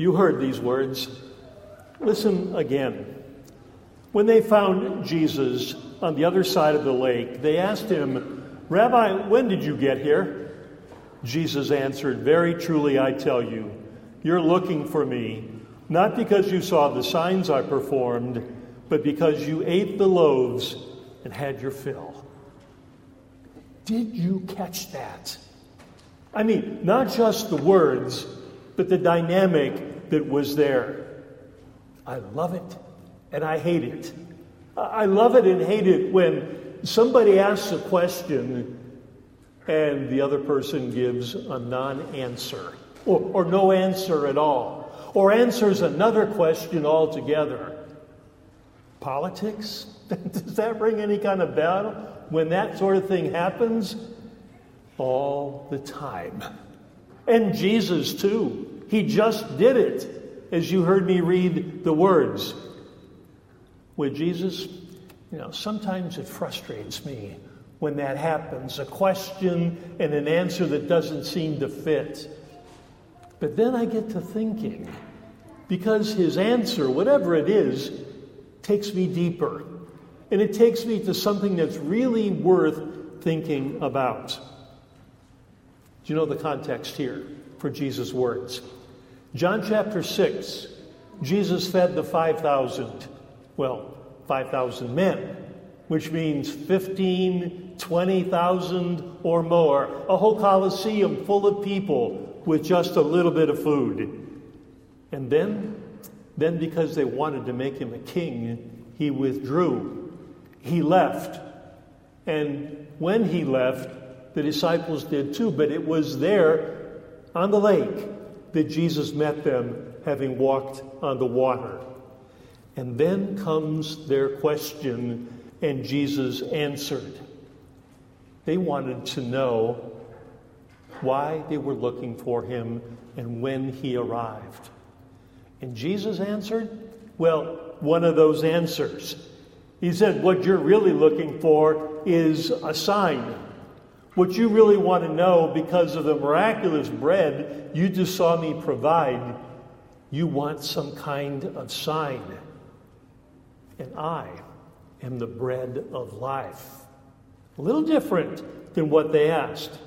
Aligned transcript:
You 0.00 0.16
heard 0.16 0.40
these 0.40 0.58
words. 0.58 1.10
Listen 2.00 2.56
again. 2.56 3.22
When 4.12 4.24
they 4.24 4.40
found 4.40 5.04
Jesus 5.04 5.74
on 6.00 6.14
the 6.14 6.24
other 6.24 6.42
side 6.42 6.74
of 6.74 6.84
the 6.84 6.92
lake, 6.92 7.42
they 7.42 7.58
asked 7.58 7.90
him, 7.90 8.58
Rabbi, 8.70 9.28
when 9.28 9.48
did 9.48 9.62
you 9.62 9.76
get 9.76 10.00
here? 10.00 10.56
Jesus 11.22 11.70
answered, 11.70 12.20
Very 12.20 12.54
truly 12.54 12.98
I 12.98 13.12
tell 13.12 13.42
you, 13.42 13.70
you're 14.22 14.40
looking 14.40 14.88
for 14.88 15.04
me, 15.04 15.50
not 15.90 16.16
because 16.16 16.50
you 16.50 16.62
saw 16.62 16.88
the 16.88 17.04
signs 17.04 17.50
I 17.50 17.60
performed, 17.60 18.42
but 18.88 19.04
because 19.04 19.46
you 19.46 19.62
ate 19.66 19.98
the 19.98 20.08
loaves 20.08 20.76
and 21.24 21.34
had 21.34 21.60
your 21.60 21.72
fill. 21.72 22.24
Did 23.84 24.16
you 24.16 24.46
catch 24.48 24.92
that? 24.92 25.36
I 26.32 26.42
mean, 26.42 26.78
not 26.84 27.12
just 27.12 27.50
the 27.50 27.56
words, 27.56 28.24
but 28.76 28.88
the 28.88 28.96
dynamic 28.96 29.89
that 30.10 30.28
was 30.28 30.56
there. 30.56 31.06
I 32.06 32.16
love 32.16 32.54
it 32.54 32.76
and 33.32 33.44
I 33.44 33.58
hate 33.58 33.84
it. 33.84 34.12
I 34.76 35.04
love 35.06 35.36
it 35.36 35.46
and 35.46 35.60
hate 35.60 35.86
it 35.86 36.12
when 36.12 36.78
somebody 36.82 37.38
asks 37.38 37.72
a 37.72 37.78
question 37.78 38.76
and 39.68 40.08
the 40.08 40.20
other 40.20 40.38
person 40.38 40.90
gives 40.90 41.34
a 41.34 41.58
non 41.58 42.14
answer 42.14 42.74
or, 43.06 43.20
or 43.32 43.44
no 43.44 43.72
answer 43.72 44.26
at 44.26 44.36
all, 44.36 44.92
or 45.14 45.32
answers 45.32 45.80
another 45.82 46.26
question 46.26 46.84
altogether. 46.84 47.86
Politics? 49.00 49.84
Does 50.32 50.56
that 50.56 50.80
ring 50.80 51.00
any 51.00 51.18
kind 51.18 51.40
of 51.40 51.54
bell 51.54 52.24
when 52.30 52.48
that 52.50 52.78
sort 52.78 52.96
of 52.96 53.08
thing 53.08 53.32
happens? 53.32 53.96
All 54.98 55.66
the 55.70 55.78
time. 55.78 56.42
And 57.26 57.54
Jesus, 57.54 58.12
too. 58.12 58.69
He 58.90 59.04
just 59.04 59.56
did 59.56 59.76
it, 59.76 60.48
as 60.50 60.70
you 60.70 60.82
heard 60.82 61.06
me 61.06 61.20
read 61.20 61.84
the 61.84 61.92
words 61.92 62.54
with 63.96 64.16
Jesus, 64.16 64.66
you 65.30 65.38
know, 65.38 65.52
sometimes 65.52 66.18
it 66.18 66.26
frustrates 66.26 67.04
me 67.04 67.36
when 67.78 67.96
that 67.98 68.16
happens 68.16 68.80
a 68.80 68.84
question 68.84 69.96
and 70.00 70.12
an 70.12 70.26
answer 70.26 70.66
that 70.66 70.88
doesn't 70.88 71.22
seem 71.22 71.60
to 71.60 71.68
fit. 71.68 72.28
But 73.38 73.56
then 73.56 73.76
I 73.76 73.84
get 73.84 74.10
to 74.10 74.20
thinking, 74.20 74.90
because 75.68 76.12
his 76.12 76.36
answer, 76.36 76.90
whatever 76.90 77.36
it 77.36 77.48
is, 77.48 77.92
takes 78.62 78.92
me 78.92 79.06
deeper. 79.06 79.62
And 80.32 80.40
it 80.40 80.52
takes 80.52 80.84
me 80.84 80.98
to 81.04 81.14
something 81.14 81.54
that's 81.54 81.76
really 81.76 82.30
worth 82.32 83.22
thinking 83.22 83.80
about. 83.82 84.36
Do 86.04 86.12
you 86.12 86.16
know 86.16 86.26
the 86.26 86.34
context 86.34 86.96
here 86.96 87.24
for 87.58 87.70
Jesus' 87.70 88.12
words? 88.12 88.60
John 89.34 89.64
chapter 89.66 90.02
6, 90.02 90.66
Jesus 91.22 91.70
fed 91.70 91.94
the 91.94 92.04
5,000 92.04 93.08
well, 93.60 93.94
5,000 94.26 94.94
men, 94.94 95.36
which 95.88 96.10
means 96.10 96.50
15, 96.50 97.74
20,000 97.76 99.18
or 99.22 99.42
more, 99.42 100.02
a 100.08 100.16
whole 100.16 100.40
coliseum 100.40 101.26
full 101.26 101.46
of 101.46 101.62
people 101.62 102.42
with 102.46 102.64
just 102.64 102.96
a 102.96 103.02
little 103.02 103.30
bit 103.30 103.50
of 103.50 103.62
food. 103.62 104.26
And 105.12 105.28
then, 105.28 105.78
then 106.38 106.58
because 106.58 106.94
they 106.94 107.04
wanted 107.04 107.44
to 107.44 107.52
make 107.52 107.76
him 107.76 107.92
a 107.92 107.98
king, 107.98 108.86
he 108.96 109.10
withdrew. 109.10 110.18
He 110.60 110.80
left. 110.80 111.38
And 112.26 112.86
when 112.98 113.26
he 113.26 113.44
left, 113.44 114.34
the 114.34 114.42
disciples 114.42 115.04
did 115.04 115.34
too, 115.34 115.50
but 115.50 115.70
it 115.70 115.86
was 115.86 116.18
there 116.18 117.02
on 117.34 117.50
the 117.50 117.60
lake 117.60 118.06
that 118.52 118.64
Jesus 118.64 119.12
met 119.12 119.44
them, 119.44 119.94
having 120.04 120.38
walked 120.38 120.82
on 121.02 121.18
the 121.18 121.26
water. 121.26 121.80
And 122.76 122.96
then 122.96 123.36
comes 123.38 124.06
their 124.06 124.36
question, 124.36 125.32
and 125.62 125.84
Jesus 125.84 126.42
answered. 126.42 127.18
They 128.44 128.56
wanted 128.56 129.06
to 129.06 129.20
know 129.20 129.92
why 131.00 131.42
they 131.48 131.58
were 131.58 131.74
looking 131.74 132.16
for 132.16 132.42
him 132.42 132.82
and 133.16 133.42
when 133.42 133.72
he 133.72 133.96
arrived. 133.96 134.70
And 135.60 135.76
Jesus 135.76 136.20
answered, 136.20 136.90
well, 137.20 137.74
one 137.80 138.02
of 138.02 138.16
those 138.16 138.44
answers. 138.44 139.14
He 139.82 139.92
said, 139.92 140.22
What 140.22 140.42
you're 140.42 140.56
really 140.56 140.92
looking 140.92 141.38
for 141.38 142.00
is 142.06 142.50
a 142.50 142.72
sign. 142.72 143.34
What 144.14 144.32
you 144.32 144.48
really 144.48 144.76
want 144.76 145.04
to 145.04 145.12
know 145.12 145.50
because 145.54 145.94
of 145.96 146.04
the 146.04 146.16
miraculous 146.16 146.88
bread 146.88 147.70
you 147.74 147.88
just 147.88 148.16
saw 148.16 148.40
me 148.40 148.60
provide, 148.60 149.36
you 150.10 150.26
want 150.26 150.64
some 150.64 150.94
kind 150.96 151.44
of 151.44 151.70
sign 151.70 152.22
and 153.80 153.98
I 153.98 154.28
am 155.02 155.18
the 155.18 155.26
bread 155.26 155.84
of 155.92 156.12
life. 156.12 156.66
A 157.58 157.62
little 157.62 157.82
different 157.82 158.74
than 158.74 158.90
what 158.90 159.12
they 159.12 159.30
asked. 159.30 159.78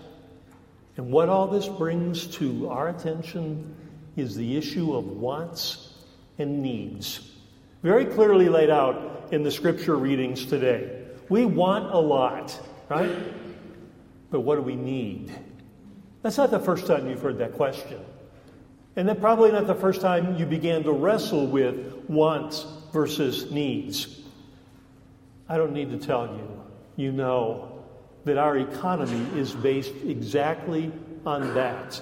And 0.97 1.11
what 1.11 1.29
all 1.29 1.47
this 1.47 1.67
brings 1.67 2.28
to 2.38 2.69
our 2.69 2.90
attention 2.90 3.75
is 4.16 4.35
the 4.35 4.57
issue 4.57 4.95
of 4.95 5.05
wants 5.05 5.94
and 6.38 6.61
needs. 6.61 7.31
Very 7.84 8.05
clearly 8.05 8.50
laid 8.50 8.69
out 8.69 9.29
in 9.31 9.44
the 9.44 9.51
scripture 9.51 9.95
readings 9.95 10.45
today. 10.45 11.05
We 11.29 11.45
want 11.45 11.94
a 11.94 11.97
lot, 11.97 12.59
right? 12.90 13.11
But 14.34 14.40
what 14.40 14.56
do 14.56 14.64
we 14.64 14.76
need? 14.76 15.32
That's 16.24 16.38
not 16.38 16.50
the 16.50 16.60
first 16.60 16.88
time 16.88 17.08
you've 17.08 17.22
heard 17.22 17.38
that 17.38 17.54
question. 17.54 18.00
And 18.96 19.08
then 19.08 19.20
probably 19.20 19.52
not 19.52 19.68
the 19.68 19.76
first 19.76 20.02
time 20.02 20.38
you 20.38 20.48
began 20.48 20.82
to 20.86 20.92
wrestle 20.92 21.46
with 21.46 21.94
wants 22.08 22.66
versus 22.92 23.52
needs. 23.52 24.22
I 25.48 25.58
don't 25.58 25.72
need 25.72 25.92
to 25.92 26.04
tell 26.04 26.26
you, 26.26 26.64
you 26.96 27.12
know 27.12 27.84
that 28.26 28.40
our 28.40 28.58
economy 28.58 29.40
is 29.40 29.54
based 29.54 29.94
exactly 30.04 30.92
on 31.28 31.54
that. 31.54 32.02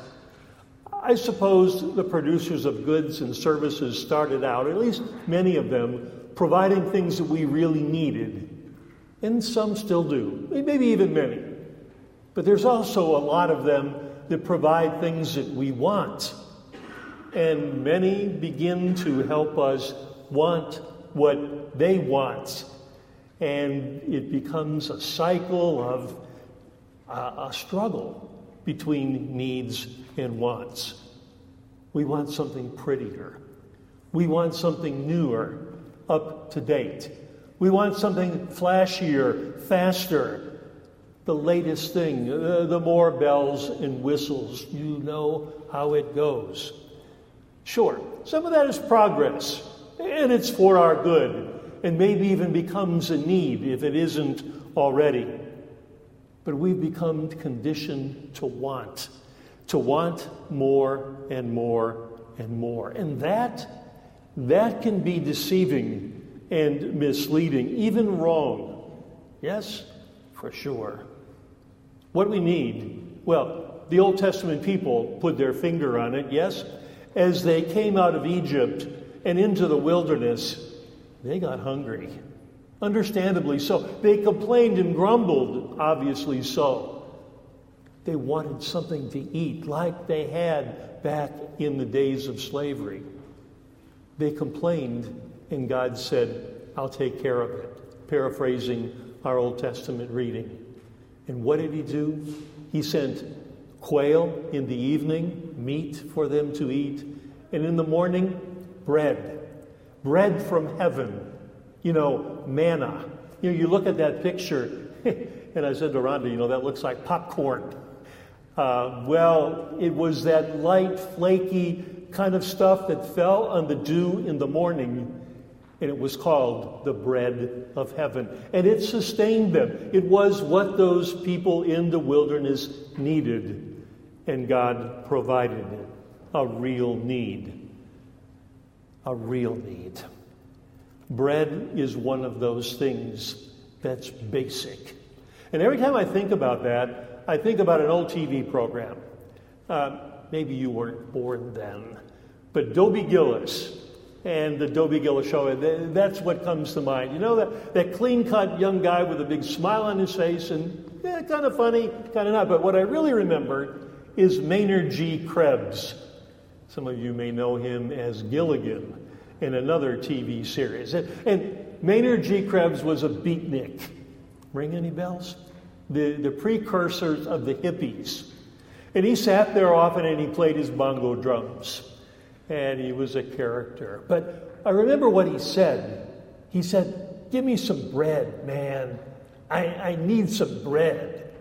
I 1.04 1.16
suppose 1.16 1.94
the 1.98 2.04
producers 2.06 2.64
of 2.64 2.86
goods 2.86 3.20
and 3.20 3.36
services 3.36 4.02
started 4.02 4.46
out, 4.46 4.68
at 4.68 4.78
least 4.78 5.02
many 5.28 5.58
of 5.58 5.70
them, 5.70 6.10
providing 6.36 6.92
things 6.92 7.18
that 7.18 7.26
we 7.26 7.44
really 7.44 7.84
needed. 7.84 8.48
And 9.22 9.44
some 9.44 9.76
still 9.76 10.06
do, 10.06 10.48
maybe 10.50 10.86
even 10.86 11.14
many. 11.14 11.51
But 12.34 12.46
there's 12.46 12.66
also 12.66 13.16
a 13.16 13.20
lot 13.20 13.50
of 13.50 13.64
them 13.64 13.96
that 14.30 14.46
provide 14.46 15.02
things 15.02 15.36
that 15.36 15.48
we 15.48 15.72
want. 15.72 16.34
And 17.34 17.84
many 17.84 18.28
begin 18.28 18.96
to 18.96 19.24
help 19.24 19.58
us 19.58 19.94
want 20.30 20.76
what 21.14 21.78
they 21.78 21.98
want. 21.98 22.66
And 23.40 24.02
it 24.14 24.32
becomes 24.32 24.90
a 24.90 25.02
cycle 25.02 25.82
of 25.82 26.16
uh, 27.10 27.50
a 27.50 27.54
struggle 27.54 28.30
between 28.64 29.36
needs 29.36 29.88
and 30.18 30.40
wants. 30.40 31.02
We 31.94 32.06
want 32.06 32.30
something 32.30 32.72
prettier. 32.72 33.38
We 34.14 34.28
want 34.28 34.56
something 34.56 35.08
newer, 35.08 35.74
up 36.10 36.52
to 36.52 36.62
date. 36.62 37.12
We 37.60 37.70
want 37.70 37.98
something 37.98 38.48
flashier, 38.48 39.62
faster, 39.64 40.51
the 41.26 41.36
latest 41.36 41.94
thing, 41.94 42.32
uh, 42.32 42.66
the 42.66 42.80
more 42.80 43.12
bells 43.12 43.70
and 43.70 44.04
whistles. 44.04 44.66
You 44.66 45.00
know 45.00 45.54
how 45.72 45.94
it 45.94 46.16
goes. 46.16 46.74
Sure, 47.64 48.02
some 48.24 48.46
of 48.46 48.52
that 48.52 48.68
is 48.68 48.78
progress 48.78 49.68
and 50.02 50.32
it's 50.32 50.50
for 50.50 50.78
our 50.78 51.02
good, 51.04 51.62
and 51.84 51.98
maybe 51.98 52.28
even 52.28 52.52
becomes 52.52 53.12
a 53.12 53.18
need 53.18 53.64
if 53.64 53.84
it 53.84 53.96
isn't 53.96 54.44
already. 54.76 55.28
But 56.44 56.56
we've 56.56 56.80
become 56.80 57.30
conditioned 57.30 58.34
to 58.36 58.46
want, 58.46 59.10
to 59.68 59.78
want 59.78 60.28
more 60.52 61.18
and 61.30 61.54
more 61.54 62.10
and 62.38 62.60
more. 62.60 62.90
And 62.92 63.20
that, 63.22 63.68
that 64.38 64.82
can 64.82 65.02
be 65.02 65.20
deceiving 65.20 66.18
and 66.50 66.96
misleading, 66.96 67.70
even 67.70 68.18
wrong. 68.18 69.04
Yes, 69.42 69.84
for 70.34 70.52
sure. 70.52 71.06
What 72.12 72.30
we 72.30 72.40
need? 72.40 73.20
Well, 73.26 73.86
the 73.90 74.00
Old 74.00 74.18
Testament 74.18 74.64
people 74.64 75.18
put 75.22 75.38
their 75.38 75.54
finger 75.54 75.98
on 76.00 76.16
it, 76.16 76.32
yes? 76.32 76.64
As 77.16 77.44
they 77.44 77.62
came 77.62 77.98
out 77.98 78.16
of 78.16 78.26
Egypt, 78.26 78.88
and 79.26 79.40
into 79.40 79.68
the 79.68 79.78
wilderness, 79.78 80.74
they 81.24 81.40
got 81.40 81.60
hungry. 81.60 82.10
Understandably 82.82 83.60
so. 83.60 83.80
They 84.02 84.18
complained 84.18 84.80
and 84.80 84.96
grumbled, 84.96 85.80
obviously 85.80 86.42
so. 86.42 87.06
They 88.04 88.16
wanted 88.16 88.64
something 88.64 89.12
to 89.12 89.20
eat 89.20 89.68
like 89.68 90.08
they 90.08 90.26
had 90.26 91.04
back 91.04 91.32
in 91.60 91.78
the 91.78 91.86
days 91.86 92.28
of 92.28 92.42
slavery. 92.42 93.04
They 94.18 94.32
complained, 94.32 95.22
and 95.52 95.70
God 95.70 95.98
said, 95.98 96.72
I'll 96.76 96.90
take 96.90 97.22
care 97.22 97.42
of 97.42 97.52
it. 97.52 98.08
Paraphrasing 98.08 99.16
our 99.24 99.38
Old 99.38 99.60
Testament 99.60 100.10
reading. 100.10 100.66
And 101.32 101.46
what 101.46 101.60
did 101.60 101.72
He 101.72 101.82
do? 101.82 102.26
He 102.74 102.84
sent 102.84 103.24
quail 103.80 104.50
in 104.52 104.68
the 104.68 104.76
evening, 104.76 105.56
meat 105.58 105.96
for 106.14 106.28
them 106.28 106.52
to 106.56 106.70
eat, 106.70 107.06
And 107.54 107.66
in 107.66 107.78
the 107.78 107.86
morning, 107.86 108.38
bread. 108.86 109.40
Bread 110.04 110.42
from 110.42 110.78
heaven. 110.78 111.32
You 111.84 111.94
know, 111.94 112.44
manna. 112.48 113.10
You 113.42 113.52
know, 113.52 113.58
you 113.58 113.68
look 113.68 113.88
at 113.88 113.96
that 113.96 114.22
picture, 114.22 114.90
and 115.06 115.66
I 115.66 115.72
said 115.72 115.94
to 115.94 116.00
Rhonda, 116.00 116.30
you 116.30 116.36
know, 116.36 116.50
that 116.50 116.66
looks 116.66 116.84
like 116.84 117.06
popcorn. 117.06 117.76
Uh, 118.58 119.06
well, 119.08 119.74
it 119.80 119.94
was 119.94 120.26
that 120.26 120.58
light, 120.60 121.00
flaky 121.00 121.86
kind 122.12 122.36
of 122.36 122.44
stuff 122.44 122.90
that 122.90 123.16
fell 123.16 123.48
on 123.48 123.70
the 123.70 123.76
dew 123.76 124.20
in 124.28 124.38
the 124.38 124.48
morning, 124.48 125.21
and 125.82 125.90
it 125.90 125.98
was 125.98 126.16
called 126.16 126.86
the 126.86 126.94
bread 126.94 127.66
of 127.76 127.96
heaven. 127.98 128.30
And 128.54 128.68
it 128.68 128.82
sustained 128.84 129.54
them. 129.54 129.90
It 129.92 130.04
was 130.04 130.42
what 130.42 130.78
those 130.78 131.14
people 131.24 131.64
in 131.64 131.90
the 131.90 132.00
wilderness 132.00 132.70
needed, 132.98 133.84
and 134.28 134.48
God 134.48 135.08
provided 135.08 135.66
it 135.74 135.88
a 136.34 136.46
real 136.46 136.96
need. 136.96 137.70
A 139.06 139.16
real 139.16 139.56
need. 139.56 140.00
Bread 141.10 141.72
is 141.76 141.98
one 141.98 142.24
of 142.24 142.40
those 142.40 142.76
things 142.76 143.50
that's 143.82 144.10
basic. 144.10 144.96
And 145.52 145.62
every 145.62 145.78
time 145.78 145.96
I 145.96 146.06
think 146.06 146.32
about 146.32 146.64
that, 146.64 147.24
I 147.28 147.38
think 147.38 147.60
about 147.60 147.82
an 147.82 147.88
old 147.88 148.10
TV 148.10 148.50
program. 148.50 148.98
Uh, 149.68 149.98
maybe 150.32 150.54
you 150.54 150.70
weren't 150.70 151.12
born 151.12 151.54
then, 151.54 151.98
but 152.54 152.74
Dobie 152.74 153.04
Gillis 153.04 153.81
and 154.24 154.60
the 154.60 154.68
Dobie 154.68 155.00
Gillis 155.00 155.28
show, 155.28 155.56
that's 155.92 156.22
what 156.22 156.44
comes 156.44 156.74
to 156.74 156.82
mind. 156.82 157.14
You 157.14 157.20
know, 157.20 157.36
that, 157.36 157.74
that 157.74 157.94
clean 157.94 158.28
cut 158.28 158.60
young 158.60 158.82
guy 158.82 159.02
with 159.04 159.20
a 159.20 159.26
big 159.26 159.44
smile 159.44 159.84
on 159.84 159.98
his 159.98 160.16
face 160.16 160.52
and 160.52 161.02
yeah, 161.04 161.22
kind 161.24 161.46
of 161.46 161.58
funny, 161.58 161.90
kind 162.14 162.28
of 162.28 162.34
not. 162.34 162.48
But 162.48 162.62
what 162.62 162.76
I 162.76 162.82
really 162.82 163.14
remember 163.14 163.90
is 164.16 164.40
Maynard 164.40 164.92
G. 164.92 165.26
Krebs. 165.26 165.96
Some 166.68 166.88
of 166.88 167.00
you 167.00 167.14
may 167.14 167.32
know 167.32 167.56
him 167.56 167.92
as 167.92 168.22
Gilligan 168.24 168.96
in 169.42 169.56
another 169.56 169.98
TV 169.98 170.46
series. 170.46 170.94
And, 170.94 171.10
and 171.26 171.84
Maynard 171.84 172.24
G. 172.24 172.46
Krebs 172.46 172.84
was 172.84 173.04
a 173.04 173.10
beatnik. 173.10 173.82
Ring 174.54 174.76
any 174.76 174.92
bells? 174.92 175.36
The, 175.90 176.14
the 176.14 176.32
precursors 176.32 177.26
of 177.26 177.46
the 177.46 177.56
hippies. 177.56 178.30
And 178.94 179.06
he 179.06 179.16
sat 179.16 179.56
there 179.56 179.74
often 179.74 180.06
and 180.06 180.20
he 180.20 180.28
played 180.28 180.56
his 180.56 180.70
bongo 180.70 181.16
drums. 181.16 181.91
And 182.52 182.82
he 182.82 182.92
was 182.92 183.16
a 183.16 183.24
character. 183.24 184.04
But 184.10 184.60
I 184.66 184.72
remember 184.72 185.10
what 185.10 185.26
he 185.26 185.40
said. 185.40 186.12
He 186.50 186.62
said, 186.62 187.28
Give 187.32 187.46
me 187.46 187.56
some 187.56 187.92
bread, 187.92 188.46
man. 188.46 189.00
I, 189.50 189.68
I 189.68 189.96
need 189.96 190.30
some 190.30 190.62
bread. 190.62 191.32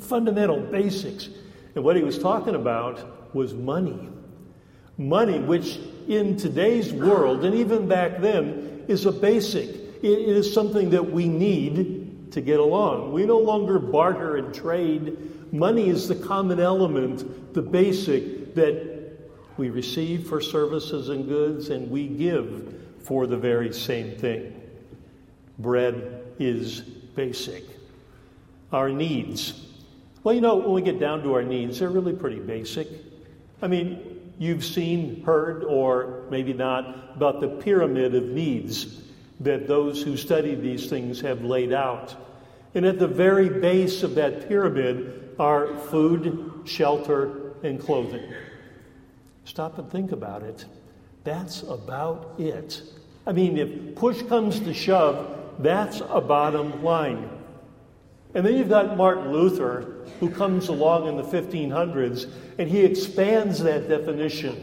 Fundamental 0.00 0.58
basics. 0.58 1.28
And 1.76 1.84
what 1.84 1.94
he 1.94 2.02
was 2.02 2.18
talking 2.18 2.56
about 2.56 3.32
was 3.32 3.54
money. 3.54 4.08
Money, 4.98 5.38
which 5.38 5.78
in 6.08 6.36
today's 6.36 6.92
world, 6.92 7.44
and 7.44 7.54
even 7.54 7.86
back 7.86 8.20
then, 8.20 8.84
is 8.88 9.06
a 9.06 9.12
basic. 9.12 9.68
It 10.02 10.28
is 10.28 10.52
something 10.52 10.90
that 10.90 11.12
we 11.12 11.28
need 11.28 12.32
to 12.32 12.40
get 12.40 12.58
along. 12.58 13.12
We 13.12 13.24
no 13.24 13.38
longer 13.38 13.78
barter 13.78 14.36
and 14.36 14.52
trade. 14.52 15.52
Money 15.52 15.90
is 15.90 16.08
the 16.08 16.16
common 16.16 16.58
element, 16.58 17.54
the 17.54 17.62
basic 17.62 18.56
that 18.56 18.93
we 19.56 19.70
receive 19.70 20.26
for 20.28 20.40
services 20.40 21.08
and 21.08 21.28
goods, 21.28 21.70
and 21.70 21.90
we 21.90 22.08
give 22.08 22.74
for 23.02 23.26
the 23.26 23.36
very 23.36 23.72
same 23.72 24.16
thing. 24.16 24.60
Bread 25.58 26.24
is 26.38 26.80
basic. 26.80 27.64
Our 28.72 28.88
needs. 28.88 29.66
Well, 30.22 30.34
you 30.34 30.40
know, 30.40 30.56
when 30.56 30.72
we 30.72 30.82
get 30.82 30.98
down 30.98 31.22
to 31.22 31.34
our 31.34 31.42
needs, 31.42 31.78
they're 31.78 31.90
really 31.90 32.14
pretty 32.14 32.40
basic. 32.40 32.88
I 33.62 33.68
mean, 33.68 34.32
you've 34.38 34.64
seen, 34.64 35.22
heard, 35.22 35.62
or 35.64 36.24
maybe 36.30 36.52
not, 36.52 37.12
about 37.14 37.40
the 37.40 37.48
pyramid 37.48 38.14
of 38.14 38.24
needs 38.24 39.02
that 39.40 39.68
those 39.68 40.02
who 40.02 40.16
study 40.16 40.54
these 40.54 40.88
things 40.88 41.20
have 41.20 41.42
laid 41.44 41.72
out. 41.72 42.16
And 42.74 42.84
at 42.84 42.98
the 42.98 43.06
very 43.06 43.48
base 43.48 44.02
of 44.02 44.16
that 44.16 44.48
pyramid 44.48 45.36
are 45.38 45.76
food, 45.76 46.62
shelter, 46.64 47.52
and 47.62 47.78
clothing. 47.80 48.24
Stop 49.44 49.78
and 49.78 49.90
think 49.90 50.12
about 50.12 50.42
it. 50.42 50.64
That's 51.24 51.62
about 51.62 52.34
it. 52.38 52.82
I 53.26 53.32
mean, 53.32 53.56
if 53.56 53.94
push 53.94 54.22
comes 54.22 54.60
to 54.60 54.74
shove, 54.74 55.38
that's 55.58 56.02
a 56.08 56.20
bottom 56.20 56.82
line. 56.82 57.30
And 58.34 58.44
then 58.44 58.56
you've 58.56 58.68
got 58.68 58.96
Martin 58.96 59.32
Luther, 59.32 60.06
who 60.18 60.28
comes 60.28 60.68
along 60.68 61.08
in 61.08 61.16
the 61.16 61.22
1500s, 61.22 62.30
and 62.58 62.68
he 62.68 62.84
expands 62.84 63.62
that 63.62 63.88
definition. 63.88 64.54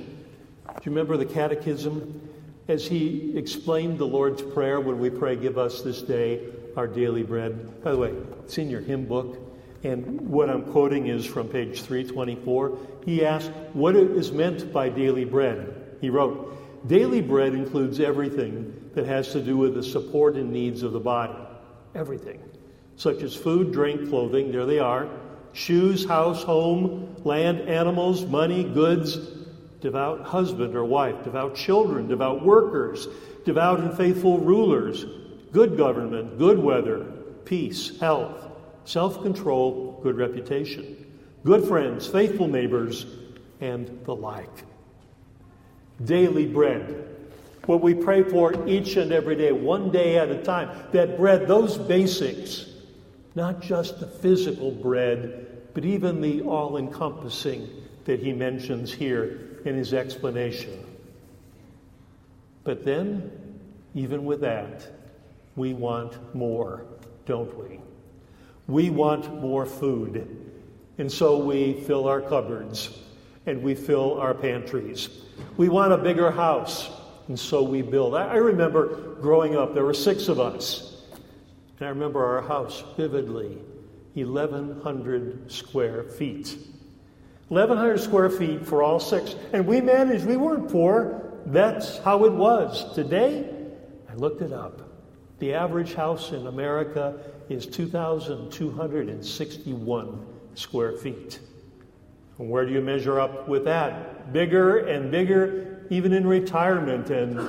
Do 0.67 0.73
you 0.83 0.91
remember 0.91 1.17
the 1.17 1.25
catechism? 1.25 2.29
As 2.67 2.87
he 2.87 3.37
explained 3.37 3.97
the 3.97 4.05
Lord's 4.05 4.41
Prayer 4.41 4.79
when 4.79 4.99
we 4.99 5.09
pray, 5.09 5.35
Give 5.35 5.57
us 5.57 5.81
this 5.81 6.01
day 6.01 6.41
our 6.77 6.87
daily 6.87 7.23
bread. 7.23 7.83
By 7.83 7.91
the 7.91 7.97
way, 7.97 8.13
it's 8.43 8.57
in 8.57 8.69
your 8.69 8.81
hymn 8.81 9.05
book. 9.05 9.37
And 9.83 10.21
what 10.29 10.49
I'm 10.49 10.63
quoting 10.71 11.07
is 11.07 11.25
from 11.25 11.47
page 11.47 11.81
324. 11.81 12.77
He 13.03 13.25
asked 13.25 13.51
what 13.73 13.95
is 13.95 14.31
meant 14.31 14.71
by 14.71 14.89
daily 14.89 15.25
bread. 15.25 15.97
He 16.01 16.09
wrote, 16.09 16.87
Daily 16.87 17.21
bread 17.21 17.53
includes 17.53 17.99
everything 17.99 18.89
that 18.95 19.05
has 19.05 19.31
to 19.31 19.41
do 19.41 19.57
with 19.57 19.75
the 19.75 19.83
support 19.83 20.35
and 20.35 20.51
needs 20.51 20.83
of 20.83 20.93
the 20.93 20.99
body. 20.99 21.37
Everything. 21.95 22.41
Such 22.95 23.21
as 23.21 23.35
food, 23.35 23.71
drink, 23.71 24.09
clothing, 24.09 24.51
there 24.51 24.65
they 24.65 24.79
are, 24.79 25.07
shoes, 25.53 26.05
house, 26.05 26.43
home, 26.43 27.15
land, 27.23 27.61
animals, 27.61 28.25
money, 28.25 28.63
goods, 28.63 29.17
devout 29.79 30.21
husband 30.21 30.75
or 30.75 30.85
wife, 30.85 31.23
devout 31.23 31.55
children, 31.55 32.07
devout 32.07 32.43
workers, 32.43 33.07
devout 33.45 33.79
and 33.79 33.95
faithful 33.97 34.39
rulers, 34.39 35.05
good 35.51 35.77
government, 35.77 36.37
good 36.37 36.59
weather, 36.59 37.05
peace, 37.45 37.99
health, 37.99 38.50
self 38.85 39.21
control, 39.21 39.99
good 40.03 40.17
reputation, 40.17 41.05
good 41.43 41.67
friends, 41.67 42.07
faithful 42.07 42.47
neighbors, 42.47 43.05
and 43.59 44.03
the 44.05 44.15
like. 44.15 44.63
Daily 46.03 46.47
bread. 46.47 47.07
What 47.65 47.81
we 47.81 47.93
pray 47.93 48.23
for 48.23 48.67
each 48.67 48.95
and 48.97 49.11
every 49.11 49.35
day, 49.35 49.51
one 49.51 49.91
day 49.91 50.17
at 50.17 50.29
a 50.29 50.41
time. 50.41 50.87
That 50.93 51.17
bread, 51.17 51.47
those 51.47 51.77
basics 51.77 52.71
not 53.35 53.61
just 53.61 53.99
the 53.99 54.07
physical 54.07 54.71
bread, 54.71 55.47
but 55.73 55.85
even 55.85 56.21
the 56.21 56.41
all 56.41 56.77
encompassing 56.77 57.69
that 58.05 58.19
he 58.19 58.33
mentions 58.33 58.91
here 58.91 59.59
in 59.65 59.75
his 59.75 59.93
explanation. 59.93 60.85
But 62.63 62.83
then, 62.83 63.31
even 63.95 64.25
with 64.25 64.41
that, 64.41 64.87
we 65.55 65.73
want 65.73 66.35
more, 66.35 66.85
don't 67.25 67.55
we? 67.57 67.79
We 68.71 68.89
want 68.89 69.41
more 69.41 69.65
food. 69.65 70.53
And 70.97 71.11
so 71.11 71.37
we 71.37 71.73
fill 71.81 72.07
our 72.07 72.21
cupboards 72.21 72.97
and 73.45 73.61
we 73.61 73.75
fill 73.75 74.19
our 74.19 74.33
pantries. 74.33 75.09
We 75.57 75.67
want 75.67 75.91
a 75.91 75.97
bigger 75.97 76.31
house, 76.31 76.89
and 77.27 77.37
so 77.37 77.63
we 77.63 77.81
build. 77.81 78.15
I 78.15 78.35
remember 78.35 79.15
growing 79.15 79.57
up, 79.57 79.73
there 79.73 79.83
were 79.83 79.93
six 79.93 80.27
of 80.27 80.39
us. 80.39 81.03
And 81.79 81.87
I 81.87 81.89
remember 81.89 82.23
our 82.23 82.41
house 82.41 82.83
vividly 82.95 83.57
1,100 84.13 85.51
square 85.51 86.03
feet. 86.03 86.55
1,100 87.47 87.99
square 87.99 88.29
feet 88.29 88.65
for 88.65 88.83
all 88.83 88.99
six. 88.99 89.35
And 89.51 89.65
we 89.65 89.81
managed, 89.81 90.25
we 90.25 90.37
weren't 90.37 90.69
poor. 90.69 91.33
That's 91.47 91.97
how 91.99 92.25
it 92.25 92.31
was. 92.31 92.93
Today, 92.93 93.49
I 94.09 94.13
looked 94.15 94.41
it 94.41 94.53
up. 94.53 94.90
The 95.41 95.53
average 95.55 95.95
house 95.95 96.31
in 96.33 96.45
America 96.45 97.19
is 97.49 97.65
2,261 97.65 100.25
square 100.53 100.91
feet. 100.97 101.39
And 102.37 102.47
where 102.47 102.63
do 102.63 102.71
you 102.71 102.79
measure 102.79 103.19
up 103.19 103.47
with 103.47 103.65
that? 103.65 104.31
Bigger 104.31 104.85
and 104.85 105.09
bigger, 105.09 105.87
even 105.89 106.13
in 106.13 106.27
retirement 106.27 107.09
and 107.09 107.39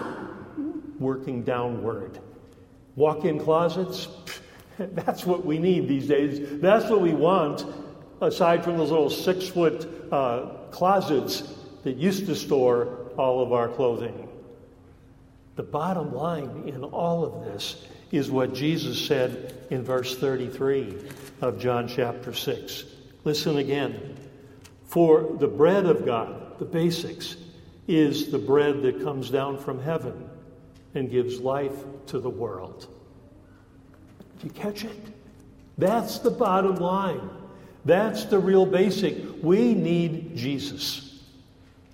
working 0.99 1.43
downward. 1.43 2.19
Walk 2.97 3.27
in 3.27 3.39
closets, 3.39 4.09
that's 4.79 5.27
what 5.27 5.45
we 5.45 5.59
need 5.59 5.87
these 5.87 6.09
days. 6.09 6.63
That's 6.63 6.89
what 6.89 7.03
we 7.03 7.13
want, 7.13 7.67
aside 8.23 8.65
from 8.65 8.79
those 8.79 8.91
little 8.91 9.11
six 9.11 9.49
foot 9.49 9.87
uh, 10.11 10.47
closets 10.71 11.43
that 11.83 11.99
used 11.99 12.25
to 12.25 12.35
store 12.35 13.11
all 13.19 13.43
of 13.43 13.53
our 13.53 13.69
clothing. 13.69 14.31
The 15.57 15.63
bottom 15.63 16.15
line 16.15 16.65
in 16.67 16.83
all 16.83 17.25
of 17.25 17.45
this 17.45 17.87
is 18.11 18.31
what 18.31 18.55
Jesus 18.55 18.99
said 19.07 19.55
in 19.71 19.83
verse 19.83 20.17
33 20.19 20.97
of 21.41 21.59
John 21.59 21.89
chapter 21.89 22.33
6. 22.33 22.85
Listen 23.25 23.59
again. 23.59 24.17
For 24.87 25.37
the 25.39 25.49
bread 25.49 25.87
of 25.87 26.05
God, 26.05 26.59
the 26.59 26.65
basics, 26.65 27.37
is 27.89 28.31
the 28.31 28.39
bread 28.39 28.83
that 28.83 29.03
comes 29.03 29.31
down 29.31 29.59
from 29.59 29.81
heaven 29.81 30.29
and 30.95 31.11
gives 31.11 31.41
life 31.41 31.85
to 32.07 32.19
the 32.19 32.31
world. 32.31 32.87
Do 34.41 34.47
you 34.47 34.53
catch 34.53 34.85
it? 34.85 35.01
That's 35.79 36.19
the 36.19 36.31
bottom 36.31 36.77
line. 36.77 37.31
That's 37.85 38.25
the 38.25 38.39
real 38.39 38.67
basic. 38.67 39.17
We 39.43 39.75
need 39.75 40.37
Jesus. 40.37 41.21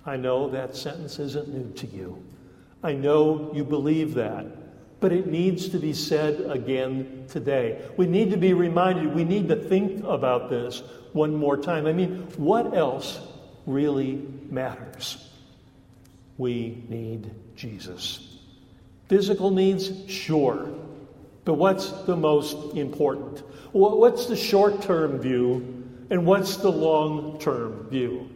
I 0.05 0.17
know 0.17 0.49
that 0.49 0.75
sentence 0.75 1.19
isn't 1.19 1.47
new 1.47 1.71
to 1.73 1.87
you. 1.87 2.23
I 2.83 2.93
know 2.93 3.51
you 3.53 3.63
believe 3.63 4.13
that. 4.15 4.45
But 4.99 5.13
it 5.13 5.27
needs 5.27 5.69
to 5.69 5.79
be 5.79 5.93
said 5.93 6.41
again 6.49 7.25
today. 7.29 7.81
We 7.95 8.05
need 8.05 8.31
to 8.31 8.37
be 8.37 8.53
reminded, 8.53 9.15
we 9.15 9.23
need 9.23 9.47
to 9.47 9.55
think 9.55 10.03
about 10.03 10.49
this 10.49 10.83
one 11.13 11.33
more 11.33 11.55
time. 11.55 11.85
I 11.85 11.93
mean, 11.93 12.27
what 12.35 12.75
else 12.75 13.19
really 13.65 14.27
matters? 14.49 15.29
We 16.37 16.83
need 16.89 17.31
Jesus. 17.55 18.37
Physical 19.07 19.51
needs, 19.51 20.09
sure. 20.11 20.69
But 21.45 21.55
what's 21.55 21.91
the 22.03 22.15
most 22.15 22.75
important? 22.75 23.39
What's 23.71 24.25
the 24.25 24.35
short 24.35 24.81
term 24.81 25.19
view 25.19 25.85
and 26.09 26.25
what's 26.25 26.57
the 26.57 26.71
long 26.71 27.39
term 27.39 27.87
view? 27.89 28.29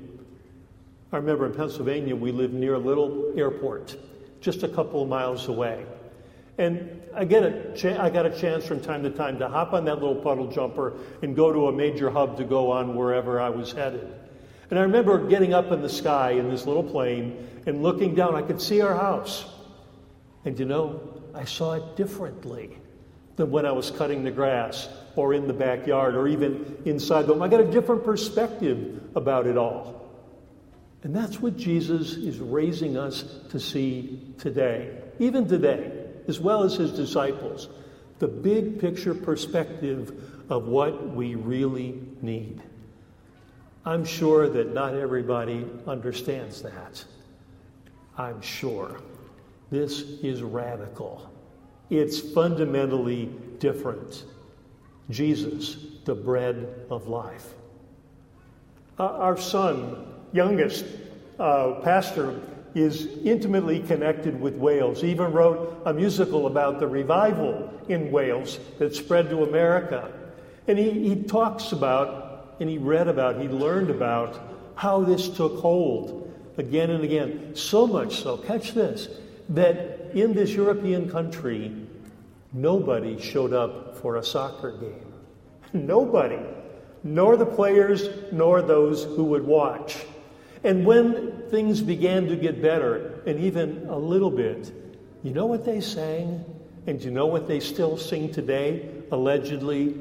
I 1.12 1.17
remember 1.17 1.45
in 1.45 1.53
Pennsylvania, 1.53 2.15
we 2.15 2.31
lived 2.31 2.53
near 2.53 2.73
a 2.73 2.79
little 2.79 3.33
airport, 3.38 3.95
just 4.43 4.62
a 4.63 4.67
couple 4.67 5.01
of 5.01 5.07
miles 5.07 5.47
away. 5.47 5.85
And 6.57 7.01
I, 7.15 7.23
get 7.25 7.43
a 7.43 7.73
cha- 7.73 8.00
I 8.00 8.09
got 8.09 8.25
a 8.25 8.29
chance 8.29 8.65
from 8.65 8.81
time 8.81 9.01
to 9.03 9.09
time 9.09 9.39
to 9.39 9.47
hop 9.47 9.73
on 9.73 9.85
that 9.85 9.95
little 9.95 10.15
puddle 10.15 10.51
jumper 10.51 10.93
and 11.23 11.35
go 11.35 11.51
to 11.51 11.67
a 11.67 11.71
major 11.71 12.12
hub 12.12 12.38
to 12.38 12.43
go 12.43 12.69
on 12.71 12.95
wherever 12.95 13.39
I 13.39 13.50
was 13.50 13.71
headed. 13.71 14.13
And 14.69 14.77
I 14.77 14.83
remember 14.83 15.27
getting 15.27 15.53
up 15.53 15.71
in 15.71 15.81
the 15.81 15.89
sky 15.89 16.31
in 16.31 16.50
this 16.50 16.67
little 16.67 16.83
plane 16.83 17.47
and 17.65 17.81
looking 17.81 18.13
down. 18.15 18.35
I 18.35 18.41
could 18.41 18.62
see 18.62 18.81
our 18.81 18.95
house. 18.95 19.45
And 20.45 20.59
you 20.59 20.65
know, 20.65 21.21
I 21.33 21.45
saw 21.45 21.73
it 21.73 21.95
differently 21.95 22.77
than 23.38 23.50
when 23.50 23.65
I 23.65 23.71
was 23.71 23.89
cutting 23.89 24.23
the 24.23 24.31
grass 24.31 24.89
or 25.15 25.33
in 25.33 25.47
the 25.47 25.53
backyard 25.53 26.15
or 26.15 26.27
even 26.27 26.77
inside 26.85 27.23
the 27.23 27.33
home. 27.33 27.41
I 27.41 27.47
got 27.47 27.62
a 27.62 27.71
different 27.71 28.03
perspective 28.03 29.01
about 29.15 29.47
it 29.47 29.57
all. 29.57 30.02
And 31.03 31.15
that's 31.15 31.39
what 31.39 31.57
Jesus 31.57 32.13
is 32.13 32.39
raising 32.39 32.98
us 32.98 33.24
to 33.50 33.60
see 33.60 34.33
today, 34.38 34.98
even 35.19 35.48
today 35.48 36.03
as 36.27 36.39
well 36.39 36.63
as 36.63 36.75
his 36.75 36.91
disciples, 36.91 37.67
the 38.19 38.27
big 38.27 38.79
picture 38.79 39.13
perspective 39.13 40.31
of 40.50 40.67
what 40.67 41.13
we 41.13 41.36
really 41.36 42.01
need. 42.22 42.62
I'm 43.86 44.05
sure 44.05 44.48
that 44.48 44.74
not 44.74 44.95
everybody 44.95 45.65
understands 45.86 46.62
that. 46.62 47.03
I'm 48.17 48.41
sure. 48.41 49.01
This 49.69 50.01
is 50.01 50.41
radical. 50.41 51.29
It's 51.89 52.19
fundamentally 52.19 53.25
different. 53.60 54.24
Jesus, 55.10 55.75
the 56.05 56.15
bread 56.15 56.86
of 56.89 57.07
life. 57.10 57.55
Our 58.98 59.36
son, 59.36 60.12
youngest 60.33 60.85
uh, 61.39 61.79
pastor, 61.83 62.41
is 62.75 63.07
intimately 63.23 63.79
connected 63.79 64.39
with 64.39 64.55
Wales. 64.55 65.03
Even 65.03 65.31
wrote 65.31 65.81
a 65.85 65.93
musical 65.93 66.47
about 66.47 66.79
the 66.79 66.87
revival 66.87 67.71
in 67.87 68.11
Wales 68.11 68.59
that 68.79 68.95
spread 68.95 69.29
to 69.29 69.43
America. 69.43 70.11
And 70.67 70.77
he, 70.77 71.09
he 71.09 71.23
talks 71.23 71.71
about, 71.71 72.55
and 72.59 72.69
he 72.69 72.77
read 72.77 73.07
about, 73.07 73.39
he 73.39 73.47
learned 73.47 73.89
about 73.89 74.39
how 74.75 75.03
this 75.03 75.29
took 75.29 75.59
hold 75.59 76.33
again 76.57 76.89
and 76.89 77.03
again. 77.03 77.55
So 77.55 77.85
much 77.85 78.21
so, 78.23 78.37
catch 78.37 78.73
this, 78.73 79.07
that 79.49 80.11
in 80.13 80.33
this 80.33 80.51
European 80.51 81.09
country, 81.09 81.75
nobody 82.53 83.19
showed 83.19 83.53
up 83.53 83.97
for 83.97 84.15
a 84.15 84.23
soccer 84.23 84.71
game. 84.71 85.13
Nobody. 85.73 86.39
Nor 87.03 87.35
the 87.35 87.45
players, 87.45 88.07
nor 88.31 88.61
those 88.61 89.03
who 89.03 89.25
would 89.25 89.45
watch. 89.45 89.97
And 90.63 90.86
when 90.86 91.43
things 91.50 91.82
began 91.82 92.27
to 92.27 92.36
get 92.36 92.62
better, 92.62 93.22
and 93.25 93.39
even 93.39 93.88
a 93.89 93.98
little 93.98 94.32
bit, 94.32 94.72
you 95.22 95.32
know 95.32 95.46
what 95.46 95.65
they 95.65 95.82
sang? 95.82 96.43
And 96.88 97.01
you 97.01 97.12
know 97.12 97.27
what 97.27 97.48
they 97.48 97.60
still 97.60 97.98
sing 97.98 98.32
today, 98.32 98.89
allegedly? 99.12 99.98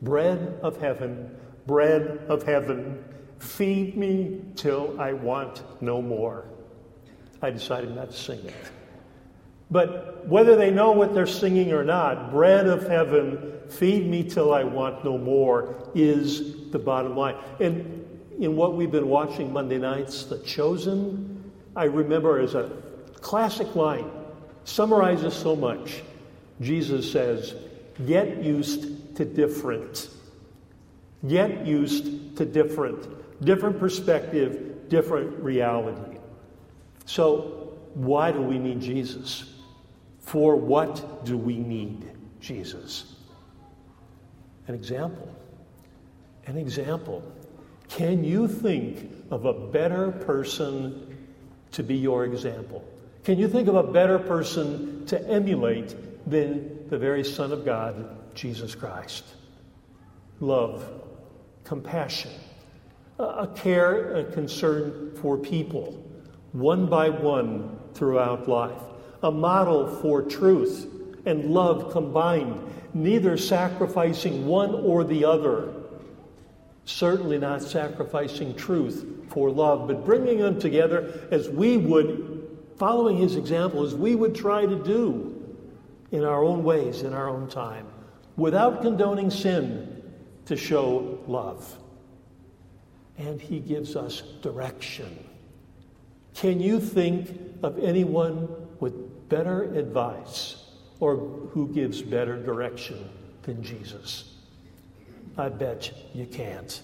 Bread 0.00 0.58
of 0.62 0.80
heaven, 0.80 1.30
bread 1.66 2.20
of 2.28 2.42
heaven, 2.42 3.04
feed 3.38 3.96
me 3.96 4.40
till 4.56 5.00
I 5.00 5.12
want 5.12 5.62
no 5.82 6.00
more. 6.00 6.46
I 7.40 7.50
decided 7.50 7.94
not 7.94 8.10
to 8.10 8.16
sing 8.16 8.40
it. 8.44 8.54
But 9.70 10.26
whether 10.28 10.54
they 10.54 10.70
know 10.70 10.92
what 10.92 11.14
they're 11.14 11.26
singing 11.26 11.72
or 11.72 11.82
not, 11.82 12.30
bread 12.30 12.66
of 12.66 12.86
heaven, 12.86 13.54
feed 13.68 14.06
me 14.06 14.22
till 14.22 14.52
I 14.52 14.64
want 14.64 15.04
no 15.04 15.16
more 15.16 15.90
is 15.94 16.70
the 16.70 16.78
bottom 16.78 17.16
line. 17.16 17.36
And 17.58 18.06
in 18.42 18.56
what 18.56 18.74
we've 18.74 18.90
been 18.90 19.08
watching 19.08 19.52
Monday 19.52 19.78
nights, 19.78 20.24
The 20.24 20.38
Chosen, 20.40 21.52
I 21.76 21.84
remember 21.84 22.40
as 22.40 22.56
a 22.56 22.70
classic 23.20 23.76
line, 23.76 24.10
summarizes 24.64 25.32
so 25.32 25.54
much. 25.54 26.02
Jesus 26.60 27.10
says, 27.10 27.54
Get 28.04 28.42
used 28.42 29.14
to 29.16 29.24
different. 29.24 30.08
Get 31.28 31.64
used 31.64 32.36
to 32.36 32.44
different. 32.44 33.08
Different 33.44 33.78
perspective, 33.78 34.88
different 34.88 35.38
reality. 35.38 36.18
So, 37.04 37.78
why 37.94 38.32
do 38.32 38.42
we 38.42 38.58
need 38.58 38.80
Jesus? 38.80 39.54
For 40.18 40.56
what 40.56 41.24
do 41.24 41.38
we 41.38 41.58
need 41.58 42.10
Jesus? 42.40 43.14
An 44.66 44.74
example. 44.74 45.32
An 46.46 46.56
example. 46.56 47.22
Can 47.96 48.24
you 48.24 48.48
think 48.48 49.10
of 49.30 49.44
a 49.44 49.52
better 49.52 50.12
person 50.12 51.28
to 51.72 51.82
be 51.82 51.94
your 51.94 52.24
example? 52.24 52.82
Can 53.22 53.38
you 53.38 53.46
think 53.48 53.68
of 53.68 53.74
a 53.74 53.82
better 53.82 54.18
person 54.18 55.04
to 55.06 55.28
emulate 55.28 55.94
than 56.26 56.88
the 56.88 56.96
very 56.96 57.22
Son 57.22 57.52
of 57.52 57.66
God, 57.66 58.34
Jesus 58.34 58.74
Christ? 58.74 59.24
Love, 60.40 60.82
compassion, 61.64 62.30
a 63.18 63.46
care, 63.54 64.16
a 64.16 64.24
concern 64.24 65.14
for 65.20 65.36
people, 65.36 66.02
one 66.52 66.86
by 66.86 67.10
one 67.10 67.78
throughout 67.92 68.48
life, 68.48 68.82
a 69.22 69.30
model 69.30 69.86
for 70.00 70.22
truth 70.22 70.86
and 71.26 71.50
love 71.50 71.92
combined, 71.92 72.58
neither 72.94 73.36
sacrificing 73.36 74.46
one 74.46 74.74
or 74.74 75.04
the 75.04 75.26
other 75.26 75.81
Certainly 76.92 77.38
not 77.38 77.62
sacrificing 77.62 78.54
truth 78.54 79.06
for 79.28 79.50
love, 79.50 79.88
but 79.88 80.04
bringing 80.04 80.38
them 80.38 80.60
together 80.60 81.26
as 81.30 81.48
we 81.48 81.78
would, 81.78 82.58
following 82.76 83.16
his 83.16 83.36
example, 83.36 83.82
as 83.82 83.94
we 83.94 84.14
would 84.14 84.34
try 84.34 84.66
to 84.66 84.76
do 84.84 85.56
in 86.10 86.22
our 86.22 86.44
own 86.44 86.62
ways, 86.62 87.02
in 87.02 87.14
our 87.14 87.30
own 87.30 87.48
time, 87.48 87.86
without 88.36 88.82
condoning 88.82 89.30
sin 89.30 90.02
to 90.44 90.54
show 90.54 91.18
love. 91.26 91.78
And 93.16 93.40
he 93.40 93.58
gives 93.58 93.96
us 93.96 94.20
direction. 94.42 95.18
Can 96.34 96.60
you 96.60 96.78
think 96.78 97.40
of 97.62 97.78
anyone 97.78 98.48
with 98.80 99.30
better 99.30 99.62
advice 99.74 100.62
or 101.00 101.16
who 101.16 101.72
gives 101.72 102.02
better 102.02 102.36
direction 102.42 103.08
than 103.44 103.62
Jesus? 103.62 104.41
I 105.36 105.48
bet 105.48 105.90
you 106.14 106.26
can't. 106.26 106.82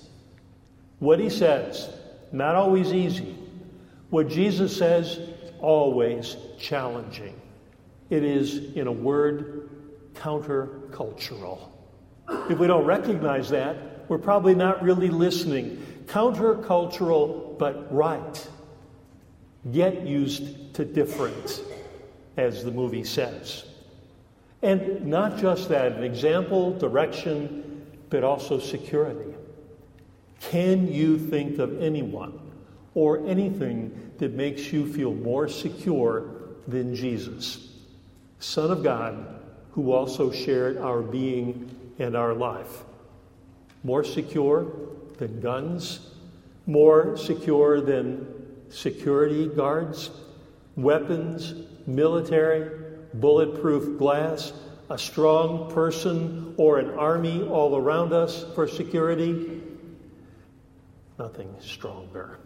What 0.98 1.20
he 1.20 1.30
says, 1.30 1.90
not 2.32 2.54
always 2.54 2.92
easy. 2.92 3.36
What 4.10 4.28
Jesus 4.28 4.76
says, 4.76 5.20
always 5.60 6.36
challenging. 6.58 7.38
It 8.10 8.24
is, 8.24 8.74
in 8.74 8.86
a 8.86 8.92
word, 8.92 9.68
countercultural. 10.14 11.58
If 12.50 12.58
we 12.58 12.66
don't 12.66 12.84
recognize 12.84 13.50
that, 13.50 14.08
we're 14.08 14.18
probably 14.18 14.54
not 14.54 14.82
really 14.82 15.08
listening. 15.08 15.84
Countercultural, 16.06 17.58
but 17.58 17.92
right. 17.94 18.48
Get 19.70 20.06
used 20.06 20.74
to 20.74 20.84
different, 20.84 21.62
as 22.36 22.64
the 22.64 22.70
movie 22.70 23.04
says. 23.04 23.64
And 24.62 25.06
not 25.06 25.36
just 25.38 25.68
that, 25.68 25.92
an 25.92 26.02
example, 26.02 26.76
direction, 26.78 27.67
but 28.10 28.24
also 28.24 28.58
security. 28.58 29.34
Can 30.40 30.90
you 30.92 31.18
think 31.18 31.58
of 31.58 31.82
anyone 31.82 32.38
or 32.94 33.26
anything 33.26 34.12
that 34.18 34.32
makes 34.32 34.72
you 34.72 34.90
feel 34.92 35.14
more 35.14 35.48
secure 35.48 36.30
than 36.66 36.94
Jesus, 36.94 37.72
Son 38.38 38.70
of 38.70 38.82
God, 38.82 39.40
who 39.72 39.92
also 39.92 40.30
shared 40.30 40.78
our 40.78 41.02
being 41.02 41.70
and 41.98 42.16
our 42.16 42.34
life? 42.34 42.84
More 43.84 44.04
secure 44.04 44.72
than 45.18 45.40
guns, 45.40 46.00
more 46.66 47.16
secure 47.16 47.80
than 47.80 48.26
security 48.70 49.48
guards, 49.48 50.10
weapons, 50.76 51.54
military, 51.86 52.70
bulletproof 53.14 53.98
glass, 53.98 54.52
a 54.90 54.98
strong 54.98 55.70
person 55.70 56.54
or 56.56 56.78
an 56.78 56.90
army 56.90 57.42
all 57.42 57.76
around 57.76 58.12
us 58.12 58.44
for 58.54 58.66
security. 58.66 59.60
Nothing 61.18 61.54
stronger. 61.60 62.38